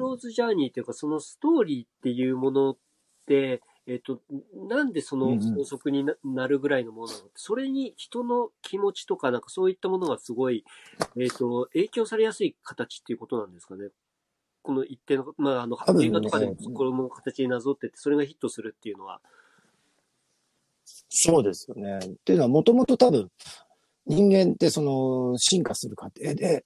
[0.00, 2.76] ローズジャーニーというか、そのストーリーっていうものっ
[3.26, 4.20] て、えっ、と、
[4.68, 7.24] なんでその法則にな,、るぐらいのものなの？
[7.34, 10.64] それに人の気持ちとか、なんかそういったものがすごい、
[11.16, 13.88] えっ、と、影響されやすい形っていうことなんですかね？
[14.62, 19.20] この一定の、まあ、あの、ね、映画とかでこれも形になぞってて、それがヒットするっていうのは。
[21.08, 21.98] そうですよね。
[21.98, 23.30] っていうのは、もともと多分、
[24.06, 26.64] 人間ってその進化する過程で、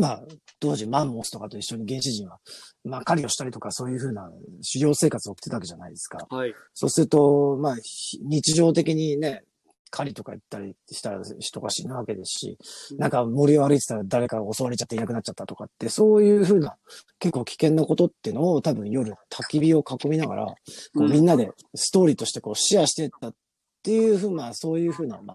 [0.00, 0.22] まあ、
[0.58, 2.38] 当時マンモスとかと一緒に原始人は、
[2.84, 4.30] まあ、狩りをしたりとかそういうふうな
[4.72, 6.26] 狩猟生活を送ってたわけじゃないですか。
[6.28, 6.54] はい。
[6.74, 7.76] そうすると、まあ、
[8.22, 9.44] 日常的にね、
[9.90, 12.58] 狩りとか行ったりしたら人が死ぬわけですし、
[12.96, 16.76] なんか森を歩いてたら誰かが襲われちゃっていなくなっちゃったとかって、そういうふうな
[17.18, 20.54] 結構危険なことっていうのを多分夜焚き火を囲みながら、こ
[20.94, 23.34] うみんなでストーリーとしてこうシェアしてったっ
[23.82, 25.34] ていうふうな、そういうふうな、ま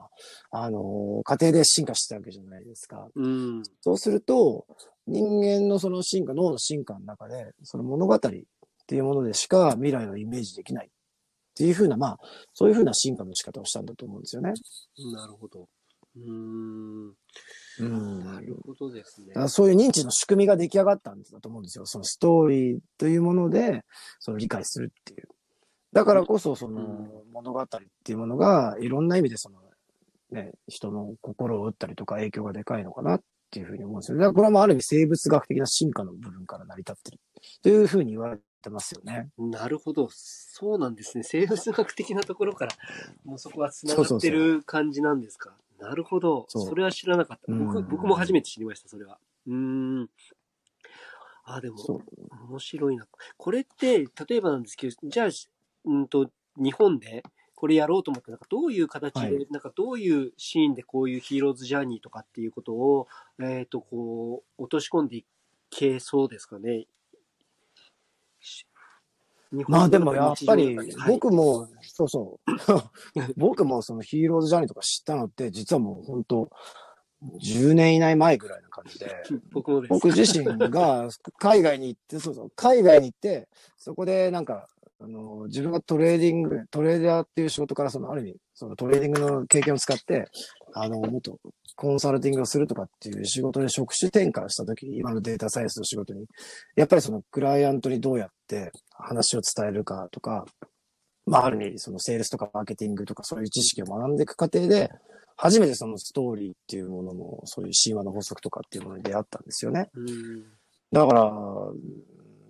[0.52, 3.08] あ、あの、家庭で進化してたわけじゃないですか。
[3.16, 4.66] うん、そうすると、
[5.08, 8.20] 人間のその進化、脳の進化の中で、その物語っ
[8.88, 10.90] ていうものでしか未来をイメージできないっ
[11.56, 12.18] ていうふうな、まあ、
[12.54, 14.54] そういうふうな進化の仕方をしたんだと思うんですよね。
[15.14, 15.68] なるほど。
[16.18, 17.14] うん。
[17.80, 18.26] うん。
[18.26, 19.48] なるほどですね。
[19.48, 21.86] そういう認知の仕組みが出来上がったんだと思うんですよ。
[21.86, 23.84] そのストーリーというもので、
[24.20, 25.28] その理解するっていう。
[25.96, 27.68] だからこそ、その物語っ
[28.04, 29.60] ていうものが、いろんな意味でその、
[30.32, 34.18] ね、人の心を打ったりとか影響がでかいのかなっていうふうに思うんですよ。
[34.18, 37.20] だからこれはもある意味生物学的な進化の部分から成り立ってる
[37.64, 39.30] というふうに言われてますよね。
[39.38, 40.10] なるほど。
[40.12, 41.24] そうなんですね。
[41.24, 42.74] 生物学的なところから、
[43.24, 45.50] もうそこは繋がってる感じなんですか？
[45.50, 46.46] そうそうそうなるほど。
[46.50, 47.54] それは知らなかった。
[47.54, 49.20] 僕、僕も初めて知りました、それは。
[49.48, 50.10] うん。
[51.44, 51.78] あ、でも、
[52.50, 53.08] 面白いな。
[53.38, 55.30] これって、例えばなんですけど、じゃあ、
[55.86, 57.24] うんと、日本で
[57.56, 63.08] これやろうと思って、なんかどういう形で、はい、なんかどういうシーンでこういうヒーローズジャーニーとかっていうことを、
[63.40, 65.26] えっ、ー、と、こう、落とし込んでい
[65.70, 66.86] けそうですかね。
[69.68, 72.52] まあでもやっぱり、僕も、はい、そうそう、
[73.38, 76.50] 僕もそのヒーローズジャーニーとか知ったのって、実はもう本当、
[77.42, 83.48] 10年以内前ぐらいな感じで、 僕僕自身が海外に行って、そうそう、海外に行って、
[83.78, 84.68] そこでなんか、
[85.06, 90.26] あの、自分がトレーディング、トレーダーっていう仕事から、その、ある意味、そのトレーディングの経験を使って、
[90.74, 91.38] あの、もっと
[91.76, 96.26] コンサルティングをするとかっていう仕事で職種転換したときに、今のデータサイエンスの仕事に、
[96.76, 100.46] やっぱりそのクライアントにどうやって話を伝えるかとか、
[101.28, 104.90] まあ、ある意味、そのセールスとかマーケティングとかそういう知識を学んでいく過程で、
[105.38, 109.92] 初めてそのストーリーっていうものも、そういう神話の法則とかっていうものに出会ったんですよね。
[110.92, 111.24] だから、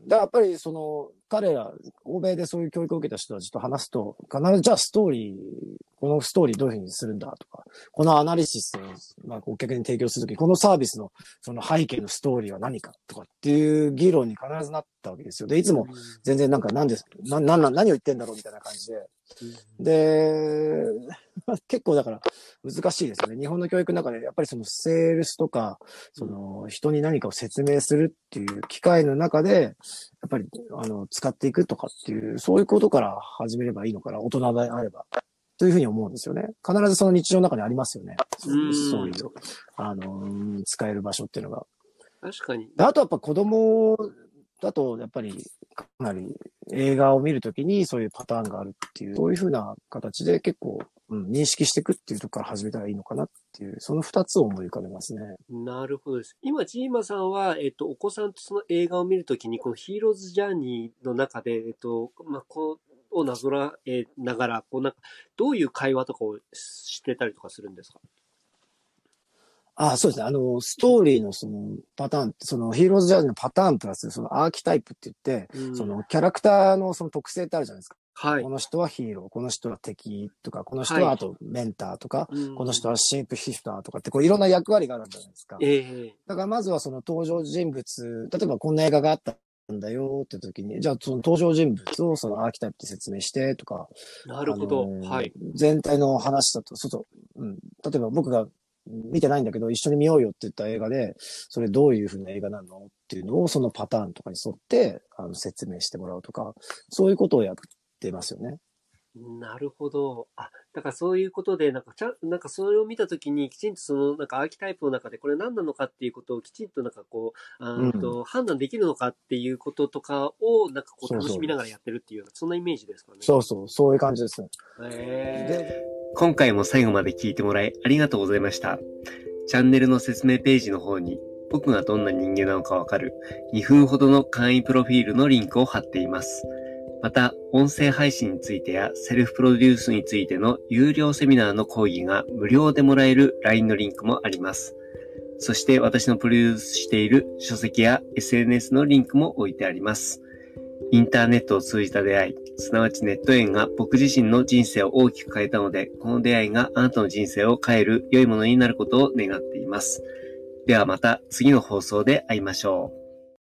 [0.07, 1.71] だやっぱりその、彼ら、
[2.03, 5.35] 欧米でそういう教育を受けた人たちと話すと、必ずじゃあストーリー、
[5.99, 8.81] このストーリーどういうふうにするんだとか、このアナリシスを、
[9.27, 11.11] まあ、お客に提供するとき、このサービスの
[11.41, 15.47] その背景のストーリーは何かとかっていう議論に必ずなったわけですよ。
[15.47, 15.87] で、いつも
[16.23, 19.07] 全然なんかなんです、な、な、何を言ってんだろうみたいな感じで。
[19.79, 20.85] で、
[21.67, 22.21] 結構だから
[22.63, 23.39] 難しいですよね。
[23.39, 25.79] 日本の教育の中でやっぱりそのセールスとか、
[26.13, 29.73] その人に何かを説明するっていう機会の中で、やっ
[30.29, 30.45] ぱり
[30.77, 35.05] あの使っていくとかっていう、そういうことから始めればいいのかな、大人であれば。
[35.57, 36.49] というふうに思うんですよね。
[36.67, 38.17] 必ずその日常の中にありますよね。
[38.37, 39.13] そういう
[39.77, 41.65] あの、使える場所っていうのが。
[42.21, 42.69] 確かに。
[42.77, 43.97] あとやっぱ子供
[44.65, 45.33] だと、やっぱり、
[45.75, 46.35] かなり
[46.71, 55.35] 映画を見るときにそういうパターンがあるっていう、そういうふうな形で結構、うん、認識していくっていうところから始めたらいいのかなっていう、その二つを思い浮かべますね。
[55.49, 56.35] なるほどです。
[56.41, 64.97] 今、ジーマさんは、えっと、お子さんとその映画を見るときに、このヒーローズジャーニーの中で、えっと、まあ、こう、をなぞらえながら、こうなんか、
[65.37, 67.99] どういう会話とかをしてたりとかするんですか？
[69.77, 70.25] ああ、そうですね。
[70.25, 77.97] あの、ストーリーのそのパターン、そのヒーローズジャージのパターンプラス、そのアーキタイプって言って、うん、そのキャラクターのその特性ってあるじゃないですか。
[78.17, 78.43] はい。
[78.43, 85.57] この人はヒーロー、この人は敵とか、この人はあとメンターとか、はい、この人はシェイプシフターとかって、こういろんな役割があるじゃないですか。
[85.59, 89.35] ええー、だからまずはその登場人物、例えばこんな映画があった
[89.73, 93.89] んだよって時に、じゃあその登場人物をそのアーキタイプって説明してとか。
[94.27, 94.87] なるほど。
[95.01, 95.33] はい。
[95.53, 97.05] 全体の話だと、そうそ
[97.35, 97.55] う、うん。
[97.55, 98.47] 例えば僕が
[98.87, 106.53] 見てないんだけど、一緒に見ようよって言った映画で、それどういう風な映画なのっていうのをそのパターンとかに沿って、あの、説明してもらうとか、
[106.89, 107.55] そういうことをやっ
[107.99, 108.59] てますよね。
[109.39, 110.27] なるほど。
[110.35, 123.19] あ、だからそういうことで、なんかちゃなんかそれを見たときに、きちんとその、なんかアーキタイプの中でこれ何なのかっていうことをきちんとなんかこう、あと、うん、判断できるのかっていうこととかを、なんかこう楽しみながらやってるっていう、そんなイメージですかね。
[123.21, 124.49] そうそう、そういう感じですね。
[124.91, 125.81] へ
[126.17, 128.79] 今回も最後まで聞いてもらいありがとうございました。
[129.47, 131.19] チャンネルの説明ページの方に
[131.51, 133.13] 僕がどんな人間なのかわかる
[133.53, 136.45] 2分ほどの簡易プロフィールのリンクを貼っています。
[137.03, 144.73] また、音声配信についてやセルフプロデュースについての有料セミナーの講義が無料でもらえる LINE のリンクもあります。
[145.39, 150.21] そして私のプロデュースしている書籍や SNS のリンクも置いてあります。
[150.91, 160.03] インターネットを通じた出会い、すなわちネット縁が僕自身の人生を大きく変えたので、この出会いがあなたの人生を変える良いものになることを願っています。
[160.65, 163.04] ではまた次の放送で会いましょう。